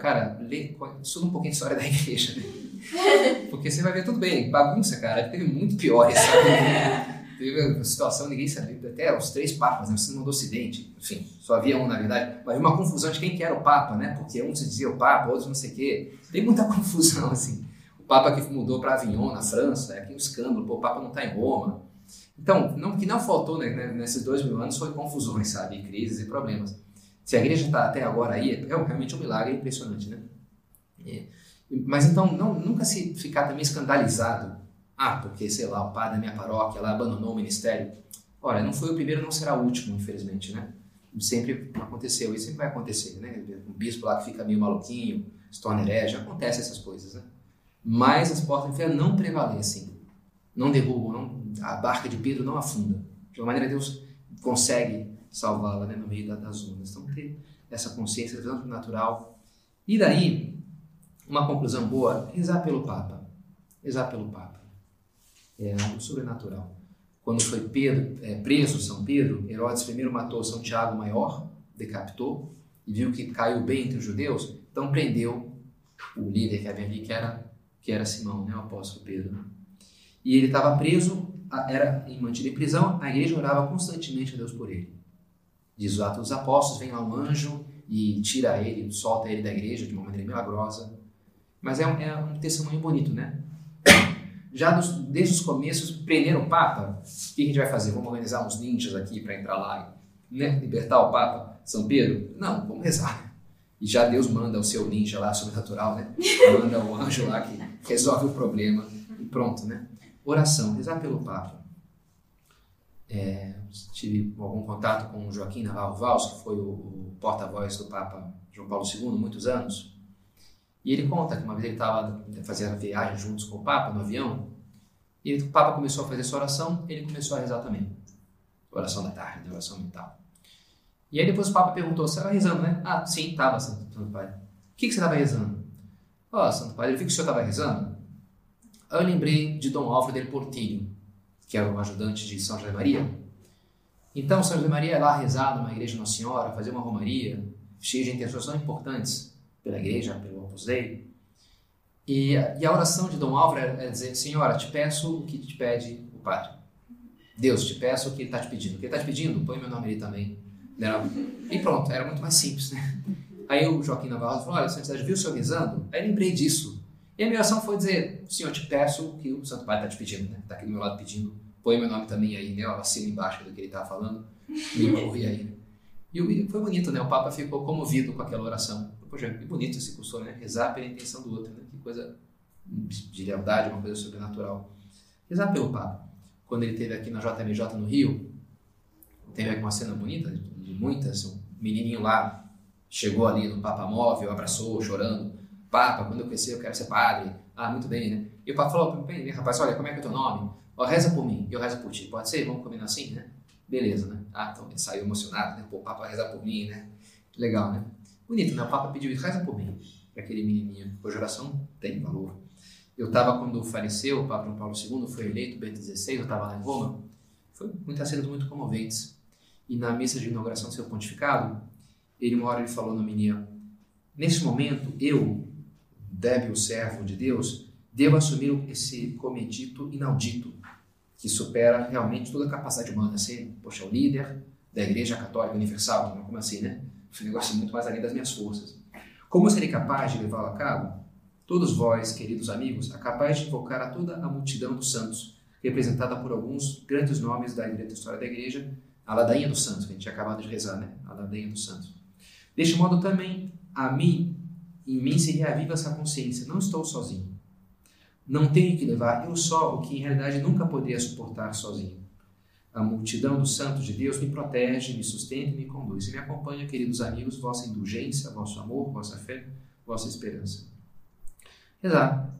[0.00, 2.42] cara, lê, estuda um pouquinho de história da igreja, né?
[3.50, 7.18] Porque você vai ver tudo bem, bagunça, cara, teve muito piores, sabe?
[7.38, 11.54] teve uma situação, ninguém sabia, até os três papas, né, você do Ocidente, enfim, só
[11.54, 14.14] havia um na verdade, mas uma confusão de quem que era o Papa, né?
[14.18, 16.14] Porque um se dizia o Papa, outros não sei o quê.
[16.32, 17.64] Tem muita confusão, assim.
[17.98, 21.00] O Papa que mudou para Avignon, na França, é aqui um escândalo, pô, o Papa
[21.00, 21.82] não está em Roma.
[22.38, 25.82] Então, o que não faltou né, né, nesses dois mil anos foi confusões, sabe?
[25.82, 26.78] Crises e problemas.
[27.24, 30.18] Se a igreja está até agora aí, é realmente um milagre impressionante, né?
[31.04, 31.24] É.
[31.70, 34.58] Mas então, não, nunca se ficar também escandalizado
[34.98, 37.92] ah, porque, sei lá, o padre da minha paróquia lá abandonou o ministério.
[38.42, 40.72] Olha, não foi o primeiro, não será o último, infelizmente, né?
[41.20, 43.44] Sempre aconteceu e sempre vai acontecer, né?
[43.68, 47.22] Um bispo lá que fica meio maluquinho, se torna herege, acontece essas coisas, né?
[47.84, 49.88] Mas as portas do inferno não prevalecem,
[50.54, 53.00] não derrubam, não, a barca de Pedro não afunda.
[53.32, 54.02] De uma maneira, Deus
[54.40, 56.90] consegue salvá-la né, no meio das ondas.
[56.90, 57.38] Então, ter
[57.70, 59.38] essa consciência, tanto natural.
[59.86, 60.58] E daí,
[61.26, 63.26] uma conclusão boa, rezar pelo Papa.
[63.82, 64.58] Rezar pelo Papa
[65.58, 66.76] é algo sobrenatural.
[67.22, 72.54] Quando foi Pedro, é, preso São Pedro, Herodes primeiro matou São Tiago Maior, decapitou,
[72.86, 75.52] e viu que caiu bem entre os judeus, então prendeu
[76.16, 79.44] o líder que havia ali, que era, que era Simão, né, o apóstolo Pedro.
[80.24, 81.27] E ele estava preso,
[81.68, 84.92] era mantido em prisão, a igreja orava constantemente a Deus por ele.
[85.76, 89.52] Diz o Atos dos Apóstolos, vem lá um anjo e tira ele, solta ele da
[89.52, 90.98] igreja de uma maneira milagrosa.
[91.60, 93.42] Mas é um, é um testemunho bonito, né?
[94.52, 97.00] já dos, desde os começos prenderam o Papa.
[97.00, 97.92] O que a gente vai fazer?
[97.92, 99.94] Vamos organizar uns ninjas aqui para entrar lá
[100.30, 102.34] e né, libertar o Papa São Pedro?
[102.36, 103.34] Não, vamos rezar.
[103.80, 106.08] E já Deus manda o seu ninja lá, sobrenatural, né?
[106.60, 107.56] Manda o anjo lá que
[107.88, 108.84] resolve o problema
[109.20, 109.86] e pronto, né?
[110.28, 111.64] Oração, rezar pelo Papa.
[113.08, 113.54] É,
[113.94, 118.30] tive algum contato com o Joaquim Navarro Valls, que foi o, o porta-voz do Papa
[118.52, 119.98] João Paulo II, muitos anos.
[120.84, 124.02] E ele conta que uma vez ele estava fazendo viagem juntos com o Papa no
[124.02, 124.50] avião,
[125.24, 127.90] e o Papa começou a fazer essa oração, ele começou a rezar também.
[128.70, 130.20] Oração da tarde, oração mental.
[131.10, 132.82] E aí depois o Papa perguntou, você estava rezando, né?
[132.84, 134.34] Ah, sim, estava, Santo Padre.
[134.34, 135.64] O que, que você estava rezando?
[136.30, 137.97] Ó, oh, Santo Padre, eu vi que o senhor estava rezando.
[138.90, 140.86] Aí eu lembrei de Dom Álvaro del Portillo,
[141.46, 143.08] que era o ajudante de São José Maria.
[144.14, 147.44] Então, São José Maria ia lá rezar numa igreja Nossa Senhora, fazer uma romaria,
[147.80, 151.08] cheia de intenções tão importantes pela igreja, pelo Opus Dei.
[152.06, 155.38] E, e a oração de Dom Álvaro é, é dizer, Senhora, te peço o que
[155.38, 156.58] te pede o Padre.
[157.36, 158.76] Deus, te peço o que ele está te pedindo.
[158.76, 160.38] O que ele está te pedindo, põe meu nome ali também.
[161.50, 162.98] E pronto, era muito mais simples, né?
[163.48, 165.86] Aí o Joaquim Navarro falou, olha, Santidade, viu o senhor rezando?
[165.92, 166.77] Aí lembrei disso.
[167.18, 169.96] E a minha oração foi dizer, Senhor, te peço o que o Santo Padre está
[169.96, 170.38] te pedindo, né?
[170.38, 172.62] Está aqui do meu lado pedindo, põe meu nome também aí, né?
[172.62, 175.58] Eu assino embaixo do que ele está falando, me ouve aí.
[176.14, 177.00] E foi bonito, né?
[177.00, 178.92] O Papa ficou comovido com aquela oração.
[179.10, 180.36] Poxa, que bonito esse curso, né?
[180.38, 181.60] Rezar pela intenção do outro, né?
[181.68, 182.16] Que coisa
[182.64, 184.72] de lealdade, uma coisa sobrenatural.
[185.28, 186.08] Rezar pelo Papa.
[186.46, 188.32] Quando ele esteve aqui na JMJ no Rio,
[189.34, 192.48] teve uma cena bonita, de muitas, um menininho lá
[192.88, 195.37] chegou ali no Papa Móvel, abraçou, chorando.
[195.70, 197.30] Papa, quando eu crescer eu quero ser padre.
[197.54, 198.26] Ah, muito bem, né?
[198.46, 200.50] E o Papa falou, bem, rapaz, olha, como é que é o teu nome?
[200.76, 202.06] Ó, reza por mim, eu rezo por ti.
[202.06, 202.44] Pode ser?
[202.46, 203.26] Vamos combinar assim, né?
[203.66, 204.22] Beleza, né?
[204.32, 205.66] Ah, então ele saiu emocionado, né?
[205.70, 206.88] Pô, o Papa reza por mim, né?
[207.36, 207.84] Legal, né?
[208.26, 208.62] Bonito, né?
[208.62, 209.78] O Papa pediu isso, reza por mim,
[210.14, 210.98] para aquele menininho.
[211.02, 212.36] Hoje oração tem valor.
[212.96, 216.46] Eu estava, quando faleceu, o Papa João Paulo II foi eleito, Bento XVI, eu estava
[216.46, 217.04] lá em Roma.
[217.52, 219.18] Foi muitas cenas muito comoventes.
[219.68, 221.60] E na missa de inauguração do seu pontificado,
[222.20, 223.48] ele uma hora ele falou na menina,
[224.16, 225.47] nesse momento, eu,
[226.18, 230.52] débil servo de Deus, devo assumir esse cometido inaudito,
[231.16, 236.24] que supera realmente toda a capacidade humana, ser, poxa, o líder da Igreja Católica Universal,
[236.24, 236.80] como assim, né?
[237.20, 238.78] um negócio muito mais além das minhas forças.
[239.28, 241.04] Como serei capaz de levá-lo a cabo?
[241.46, 246.16] Todos vós, queridos amigos, é capaz de invocar a toda a multidão dos santos, representada
[246.16, 248.76] por alguns grandes nomes da história da igreja,
[249.06, 250.92] a ladainha dos santos, que a gente tinha acabado de rezar, né?
[251.06, 251.94] A ladainha dos santos.
[252.54, 254.37] Deste modo também, a mim,
[254.88, 257.38] em mim seria viva essa consciência, não estou sozinho.
[258.26, 261.98] Não tenho que levar eu só o que em realidade nunca poderia suportar sozinho.
[262.72, 266.08] A multidão dos santos de Deus me protege, me sustenta e me conduz.
[266.08, 269.48] E me acompanha, queridos amigos, vossa indulgência, vosso amor, vossa fé,
[269.84, 270.68] vossa esperança.
[271.82, 272.34] Rezar.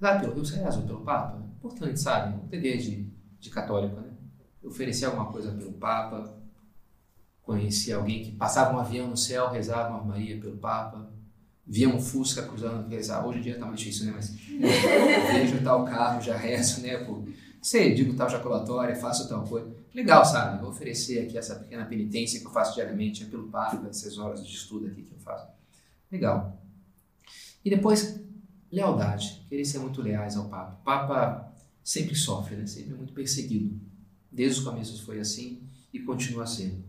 [0.00, 1.46] Rezar pelo Deus, rezo pelo Papa.
[1.58, 2.42] Importante, sabe?
[2.42, 4.10] Um dever de, de católico, né?
[4.62, 6.36] Oferecer alguma coisa pelo Papa.
[7.42, 11.09] Conheci alguém que passava um avião no céu, rezava uma Maria pelo Papa.
[11.70, 14.12] Via um Fusca cruzando, ah, hoje em dia tá mais difícil, né?
[14.16, 14.30] Mas
[15.32, 16.96] vejo tal carro, já rezo, né?
[17.04, 17.24] Por,
[17.62, 19.72] sei, digo tal jaculatória, faço tal coisa.
[19.94, 20.60] Legal, sabe?
[20.60, 24.44] Vou oferecer aqui essa pequena penitência que eu faço diariamente, é pelo Papa, essas horas
[24.44, 25.46] de estudo aqui que eu faço.
[26.10, 26.60] Legal.
[27.64, 28.20] E depois,
[28.72, 29.46] lealdade.
[29.48, 30.76] Querer ser muito leais ao Papa.
[30.80, 31.54] O Papa
[31.84, 32.66] sempre sofre, né?
[32.66, 33.80] Sempre é muito perseguido.
[34.30, 36.82] Desde os começos foi assim e continua sendo.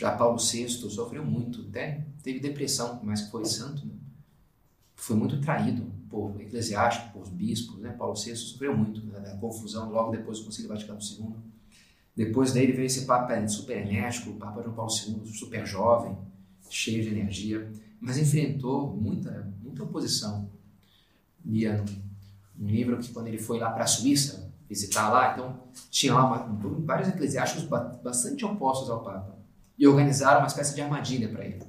[0.00, 3.92] Já Paulo VI sofreu muito, até teve depressão, mas foi santo, né?
[4.96, 7.90] foi muito traído por eclesiástico, por bispos, né?
[7.90, 9.20] Paulo VI sofreu muito né?
[9.20, 11.34] da confusão logo depois do Concílio Vaticano II.
[12.16, 16.16] Depois dele veio esse Papa super enérgico, o Papa João Paulo II, super jovem,
[16.70, 20.48] cheio de energia, mas enfrentou muita, muita oposição.
[21.44, 21.84] Lia
[22.58, 25.60] um livro que quando ele foi lá para a Suíça visitar lá, então
[25.90, 27.68] tinha lá uma, vários eclesiásticos
[28.02, 29.39] bastante opostos ao Papa
[29.80, 31.62] e organizaram uma espécie de armadilha para ele.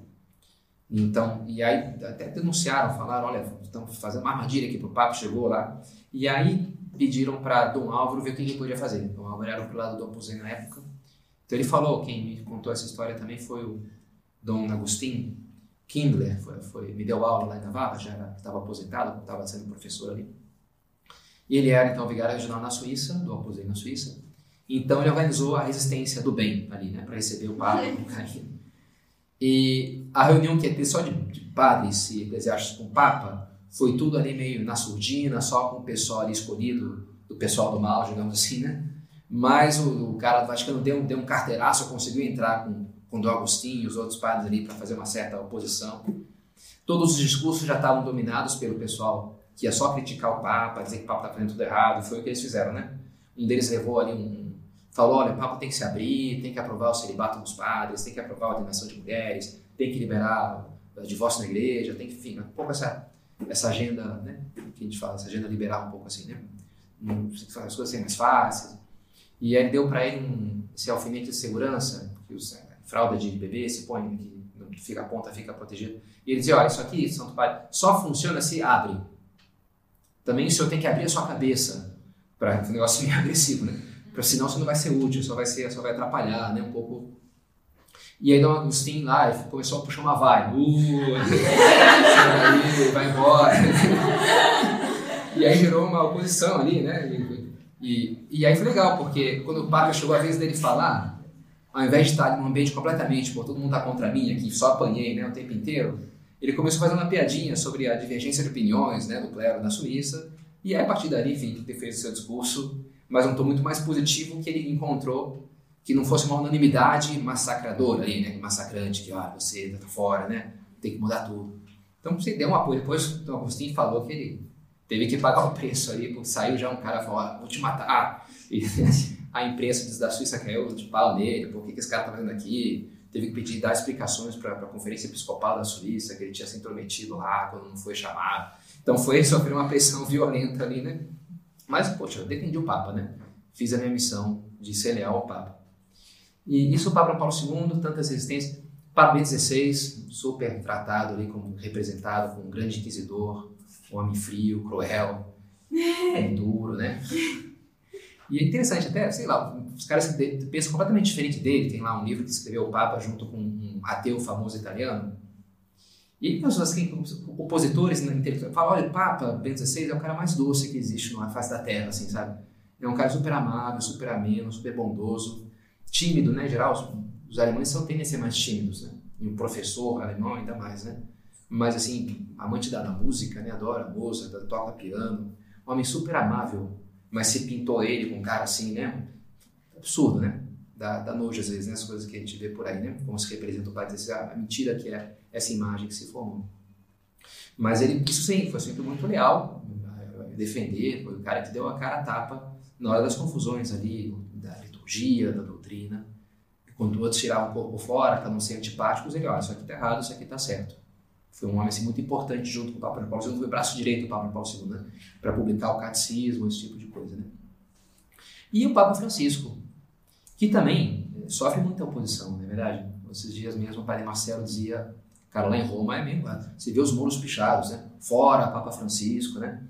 [0.89, 5.13] Então, e aí até denunciaram, falaram, olha, estamos fazendo uma armadilha aqui para o Papa,
[5.13, 5.81] chegou lá.
[6.11, 9.07] E aí pediram para Dom Álvaro ver o que ele podia fazer.
[9.07, 10.83] Dom Álvaro era pro lado do Opusei na época.
[11.45, 13.81] Então ele falou, quem me contou essa história também foi o
[14.43, 15.37] Dom Agostinho
[15.87, 20.11] Kindler, foi, foi, me deu aula lá em Navarra, já estava aposentado, estava sendo professor
[20.11, 20.29] ali.
[21.49, 24.21] E ele era então vigário regional na Suíça, do Opusei na Suíça.
[24.77, 28.59] Então ele organizou a resistência do bem ali, né, para receber o com carinho.
[29.39, 33.51] E a reunião que ia ter só de, de padres e eclesiásticos com o Papa
[33.69, 37.79] foi tudo ali meio na surdina, só com o pessoal ali escolhido, do pessoal do
[37.81, 38.87] mal, digamos assim, né?
[39.29, 43.21] Mas o, o cara do Vaticano deu, deu um carteiraço, conseguiu entrar com, com o
[43.21, 46.05] Dom Agostinho e os outros padres ali para fazer uma certa oposição.
[46.85, 50.99] Todos os discursos já estavam dominados pelo pessoal que ia só criticar o Papa, dizer
[50.99, 52.97] que o Papa está fazendo tudo errado, foi o que eles fizeram, né?
[53.37, 54.40] Um deles levou ali um,
[54.91, 58.03] falou, olha, o Papa tem que se abrir, tem que aprovar o celibato dos padres,
[58.03, 62.07] tem que aprovar a ordenação de mulheres, tem que liberar o divórcio na igreja, tem
[62.07, 63.09] que, enfim, um pouco essa,
[63.49, 64.41] essa agenda, né,
[64.75, 66.41] que a gente fala, essa agenda liberal um pouco assim, né,
[67.39, 68.77] as coisas serem mais fáceis.
[69.39, 73.67] E aí deu para ele um, esse alfinete de segurança, que usa fralda de bebê,
[73.69, 74.17] se põe,
[74.71, 75.99] que fica a ponta, fica protegida.
[76.25, 78.99] E ele dizia, olha, isso aqui, Santo Pai, só funciona se abre.
[80.23, 81.97] Também o senhor tem que abrir a sua cabeça,
[82.37, 83.90] para um negócio meio agressivo, né?
[84.11, 86.61] Porque senão você não vai ser útil, só vai ser, só vai atrapalhar, né?
[86.61, 87.11] Um pouco.
[88.19, 90.53] E aí Dom Agostinho lá começou a puxar uma vai.
[90.53, 91.15] Uh,
[92.75, 93.53] aí, vai embora.
[95.35, 97.09] e aí gerou uma oposição ali, né?
[97.81, 101.19] E, e, aí foi legal, porque quando o Papa chegou a vez dele falar,
[101.73, 104.73] ao invés de estar num ambiente completamente, pô, todo mundo está contra mim aqui, só
[104.73, 105.99] apanhei né, o tempo inteiro,
[106.39, 109.71] ele começou a fazer uma piadinha sobre a divergência de opiniões né, do clero na
[109.71, 110.31] Suíça,
[110.63, 112.80] e aí a partir dali, enfim, ele fez o seu discurso
[113.11, 115.47] mas um tom muito mais positivo que ele encontrou
[115.83, 118.37] que não fosse uma unanimidade massacradora ali, né?
[118.37, 120.53] Massacrante, que ah, você tá fora, né?
[120.79, 121.59] Tem que mudar tudo.
[121.99, 122.79] Então você deu um apoio.
[122.79, 124.41] Depois o Agostinho falou que ele
[124.87, 127.59] teve que pagar o preço ali, porque saiu já um cara falou, ah, vou te
[127.59, 128.29] matar.
[128.49, 128.61] E
[129.33, 132.31] a imprensa da Suíça caiu de pau nele, por que, que esse cara tá fazendo
[132.31, 132.89] aqui?
[133.11, 136.57] Teve que pedir, dar explicações para a Conferência Episcopal da Suíça, que ele tinha se
[136.57, 138.53] intrometido lá quando não foi chamado.
[138.81, 141.01] Então foi sofrer uma pressão violenta ali, né?
[141.71, 143.13] Mas, poxa, eu defendi o Papa, né?
[143.53, 145.57] Fiz a minha missão de ser leal ao Papa.
[146.45, 148.61] E isso o Papa Paulo II, tantas resistências.
[148.93, 149.73] Papa Bento XVI,
[150.09, 153.53] super tratado ali como representado como um grande inquisidor,
[153.89, 155.33] um homem frio, cruel,
[156.13, 157.01] é duro, né?
[158.29, 162.01] E é interessante até, sei lá, os caras que pensam completamente diferente dele, tem lá
[162.01, 165.15] um livro que escreveu o Papa junto com um ateu famoso italiano,
[166.21, 166.93] e pessoas assim,
[167.35, 170.77] opositores na intelectual falam, olha, o Papa Bento XVI é o cara mais doce que
[170.77, 172.39] existe na face da Terra, assim, sabe?
[172.79, 175.47] É um cara super amável, super ameno, super bondoso,
[175.89, 176.45] tímido, né?
[176.45, 176.87] Em geral, os,
[177.27, 178.91] os alemães são tendem a ser mais tímidos, né?
[179.19, 181.01] E o professor alemão ainda mais, né?
[181.49, 183.51] Mas, assim, amante da, da música, né?
[183.51, 185.35] Adora música, toca piano.
[185.65, 186.79] Homem super amável,
[187.09, 189.07] mas se pintou ele com um cara assim, né?
[189.75, 190.43] Absurdo, né?
[190.75, 191.73] Dá, dá nojo às vezes, né?
[191.73, 192.97] As coisas que a gente vê por aí, né?
[193.05, 196.49] Como se representa o pai, a mentira que é essa imagem que se formou.
[197.57, 201.67] Mas ele, isso sim, foi sempre muito leal, eh, defender, foi o cara que deu
[201.67, 206.05] a cara a tapa na hora das confusões ali, da liturgia, da doutrina.
[206.75, 210.01] Quando outros tiravam o corpo fora, não ser antipáticos, ele, olha, isso aqui está errado,
[210.01, 210.75] isso aqui está certo.
[211.31, 213.77] Foi um homem assim, muito importante junto com o Papa João Paulo II, foi braço
[213.77, 214.91] direito do Papa João Paulo II, né?
[215.21, 217.15] para publicar o catecismo, esse tipo de coisa.
[217.15, 217.23] Né?
[218.51, 219.57] E o Papa Francisco,
[220.35, 222.91] que também eh, sofre muita oposição, não é verdade?
[223.11, 224.95] Esses dias mesmo o Padre Marcelo dizia
[225.31, 227.85] Cara, lá em Roma é mesmo, você vê os muros pichados, né?
[227.99, 229.63] Fora Papa Francisco, né?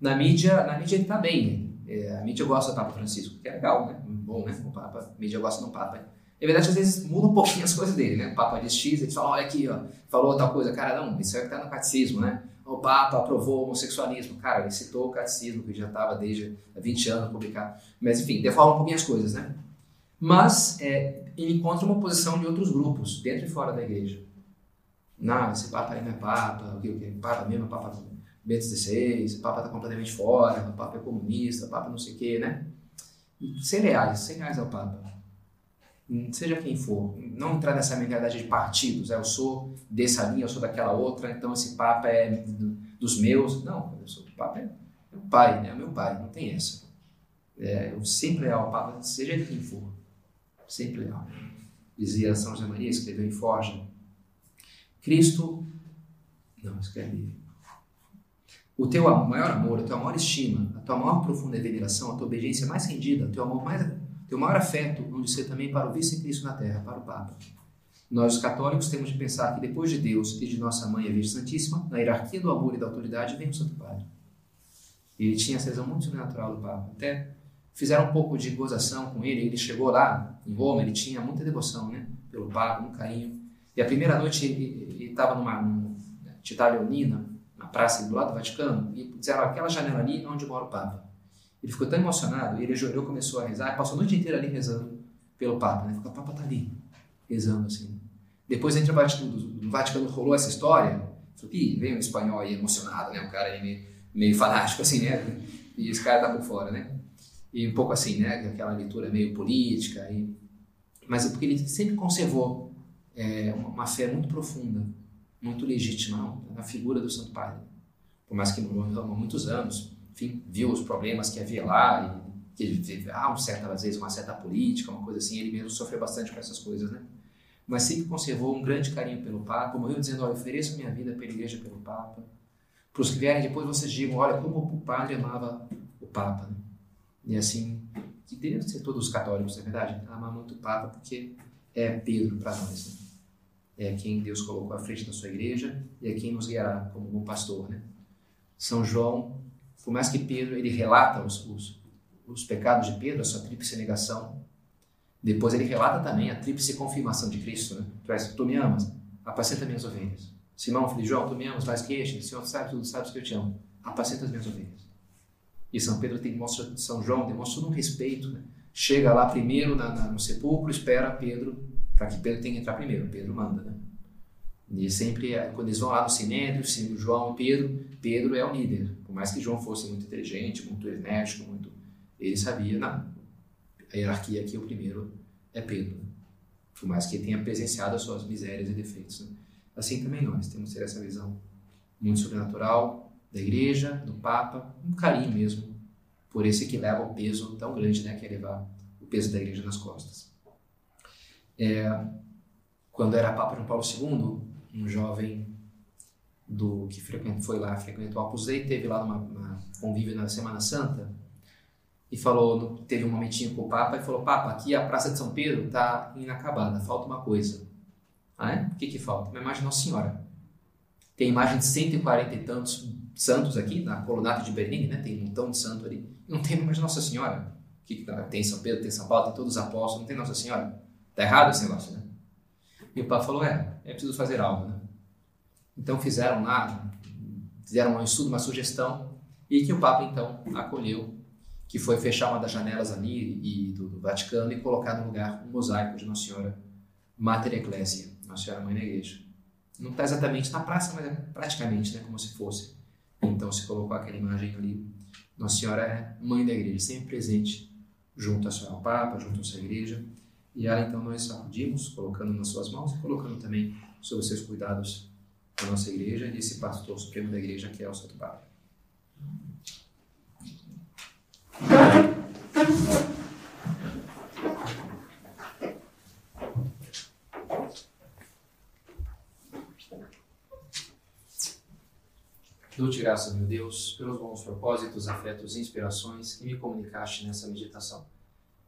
[0.00, 1.68] Na mídia, na mídia ele tá bem, né?
[1.88, 3.96] é, a mídia gosta do Papa Francisco, que é legal, né?
[4.06, 4.56] Bom, né?
[4.64, 6.00] O Papa, a mídia gosta do Papa.
[6.40, 8.28] É verdade, às vezes muda um pouquinho as coisas dele, né?
[8.28, 10.72] O Papa diz X, ele fala, olha aqui, ó, falou tal coisa.
[10.72, 12.42] Cara, não, isso é que está no catecismo, né?
[12.64, 14.36] O Papa aprovou o homossexualismo.
[14.36, 17.80] Cara, ele citou o catecismo, que já estava desde 20 anos publicado.
[17.98, 19.54] Mas, enfim, deforma um pouquinho as coisas, né?
[20.20, 24.20] Mas é, ele encontra uma oposição de outros grupos, dentro e fora da igreja.
[25.18, 27.10] Não, esse Papa aí não é Papa, o que, o que?
[27.12, 27.92] Papa mesmo é Papa
[28.44, 32.18] Bento XVI, Papa está completamente fora, o Papa é comunista, o Papa não sei o
[32.18, 32.66] quê, né?
[33.62, 35.08] Ser leais, ser leais ao Papa.
[36.32, 37.14] Seja quem for.
[37.18, 39.10] Não entrar nessa mentalidade de partidos.
[39.10, 42.42] É, eu sou dessa linha, eu sou daquela outra, então esse Papa é
[42.98, 43.62] dos meus.
[43.62, 44.70] Não, eu sou do Papa, é
[45.12, 45.68] meu pai, né?
[45.70, 46.88] É meu pai, não tem essa.
[47.58, 49.92] É, eu sempre leal ao Papa, seja quem for.
[50.66, 51.26] Sempre leal.
[51.98, 53.87] Dizia São José Maria, escreveu em Forja.
[55.08, 55.66] Cristo.
[56.62, 57.34] Não, escreve
[58.76, 62.26] o teu maior amor, a tua maior estima, a tua maior profunda veneração, a tua
[62.26, 63.90] obediência mais rendida, o teu amor mais,
[64.28, 67.36] teu maior afeto, vão de ser também para o vice-cristo na terra, para o Papa.
[68.10, 71.10] Nós, os católicos, temos de pensar que depois de Deus e de nossa mãe, a
[71.10, 74.04] Virgem Santíssima, na hierarquia do amor e da autoridade, vem o Santo Padre.
[75.18, 76.90] Ele tinha essa visão muito sobrenatural do Papa.
[76.92, 77.34] Até
[77.74, 79.40] fizeram um pouco de gozação com ele.
[79.40, 83.37] Ele chegou lá em Roma, ele tinha muita devoção né, pelo Papa, um carinho.
[83.78, 87.24] E a primeira noite ele estava numa, numa Leonina,
[87.56, 91.08] na praça do lado do Vaticano, e disseram, aquela janela ali onde mora o Papa.
[91.62, 94.98] Ele ficou tão emocionado, ele ajoelhou, começou a rezar, passou a noite inteira ali rezando
[95.38, 95.86] pelo Papa.
[95.86, 95.94] Né?
[95.94, 96.72] Ficou, o Papa está ali,
[97.30, 98.00] rezando assim.
[98.48, 101.00] Depois, entre o Vaticano, no Vaticano rolou essa história,
[101.36, 103.20] falou, Ih, veio um espanhol aí emocionado, né?
[103.20, 105.40] um cara aí meio, meio fanático assim, né?
[105.76, 106.98] E esse cara tá por fora, né?
[107.52, 108.44] E um pouco assim, né?
[108.52, 110.00] Aquela leitura meio política.
[110.10, 110.36] E...
[111.06, 112.67] Mas é porque ele sempre conservou
[113.18, 114.86] é, uma, fé muito profunda
[115.40, 117.60] muito legítima na figura do Santo Padre.
[118.26, 122.20] Por mais que morou há muitos anos, enfim, viu os problemas que havia lá
[122.58, 125.70] e que há um certo, às vezes, uma certa política, uma coisa assim, ele mesmo
[125.70, 127.02] sofreu bastante com essas coisas, né?
[127.66, 131.24] Mas sempre conservou um grande carinho pelo Papa, morreu dizendo, olha, ofereço minha vida pela
[131.24, 132.22] igreja, pelo Papa.
[132.92, 135.68] Para os que vierem depois, vocês digam, olha, como o padre amava
[136.00, 136.46] o Papa.
[136.46, 136.56] Né?
[137.24, 137.80] E assim,
[138.26, 140.04] que deve ser todos os católicos, é verdade?
[140.08, 141.36] Amar muito o Papa, porque
[141.74, 142.86] é Pedro para nós.
[142.86, 143.07] Né?
[143.78, 147.06] É quem Deus colocou à frente da sua igreja e é quem nos guiará como
[147.06, 147.70] bom pastor.
[147.70, 147.80] Né?
[148.58, 149.40] São João,
[149.84, 151.80] por mais que Pedro ele relata os, os,
[152.26, 154.44] os pecados de Pedro, a sua tríplice negação,
[155.22, 157.76] depois ele relata também a tríplice confirmação de Cristo.
[157.76, 157.86] Né?
[158.04, 158.92] Tu, és, tu me amas,
[159.24, 160.34] apacenta minhas ovelhas.
[160.56, 163.18] Simão, filho de João, tu me amas mais que este, Senhor sabe, tu sabes que
[163.18, 164.88] eu te amo, apacenta as minhas ovelhas.
[165.72, 168.28] E São Pedro tem, mostra, São João demonstra um respeito.
[168.28, 168.42] Né?
[168.72, 172.74] Chega lá primeiro na, na, no sepulcro, espera Pedro para que Pedro tenha que entrar
[172.74, 173.08] primeiro.
[173.08, 173.74] Pedro manda, né?
[174.70, 176.64] E sempre, quando eles vão lá no Sinédrio,
[176.96, 178.96] João e Pedro, Pedro é o líder.
[179.04, 181.72] Por mais que João fosse muito inteligente, muito enérgico, muito,
[182.20, 182.88] ele sabia, não,
[183.92, 185.12] a hierarquia aqui, o primeiro
[185.54, 185.96] é Pedro.
[185.96, 186.04] Né?
[186.78, 189.20] Por mais que ele tenha presenciado as suas misérias e defeitos.
[189.20, 189.36] Né?
[189.74, 191.40] Assim também nós temos que ter essa visão
[191.98, 195.78] muito sobrenatural da igreja, do Papa, um carinho mesmo
[196.30, 198.68] por esse que leva o peso tão grande, né, que é levar
[199.00, 200.30] o peso da igreja nas costas.
[201.58, 202.04] É,
[202.92, 205.46] quando era Papa João Paulo II, um jovem
[206.46, 207.00] do que
[207.42, 211.12] foi lá, frequentou Opus Dei, teve lá uma, uma convívio na Semana Santa
[212.10, 215.18] e falou, teve um momentinho com o Papa e falou, Papa, aqui a Praça de
[215.18, 217.68] São Pedro está inacabada, falta uma coisa.
[218.36, 218.62] Ah, é?
[218.66, 219.30] O que que falta?
[219.30, 220.24] Uma imagem de Nossa Senhora.
[221.16, 225.02] Tem imagem de 140 e tantos santos aqui, na colunata de Berlim, né?
[225.02, 226.08] Tem um montão de santo ali.
[226.26, 227.52] Não tem de Nossa Senhora.
[227.82, 228.22] O que, que tá?
[228.22, 230.80] Tem São Pedro, tem São Paulo, tem todos os apóstolos, não tem Nossa Senhora.
[231.18, 232.02] Tá errado esse negócio, né?
[232.94, 234.80] E o Papa falou, é, é preciso fazer algo, né?
[235.76, 236.92] Então fizeram lá,
[237.64, 239.18] fizeram um estudo, uma sugestão,
[239.50, 241.18] e que o Papa então acolheu,
[241.66, 245.44] que foi fechar uma das janelas ali e do, do Vaticano e colocar no lugar
[245.44, 246.56] um mosaico de Nossa Senhora
[247.16, 249.20] Mater Ecclesia, Nossa Senhora Mãe da Igreja.
[249.76, 252.76] Não está exatamente na praça, mas é praticamente né, como se fosse.
[253.20, 254.88] Então se colocou aquela imagem ali.
[255.36, 257.76] Nossa Senhora é Mãe da Igreja, sempre presente
[258.16, 260.06] junto ao Papa, junto à sua Igreja.
[260.58, 264.40] E ela então nós sacudimos, colocando nas suas mãos e colocando também sob os seus
[264.40, 265.08] cuidados
[265.62, 268.48] a nossa igreja e esse pastor supremo da igreja que é o Santo Padre.
[282.76, 288.17] Dou-te graças, meu Deus, pelos bons propósitos, afetos e inspirações que me comunicaste nessa meditação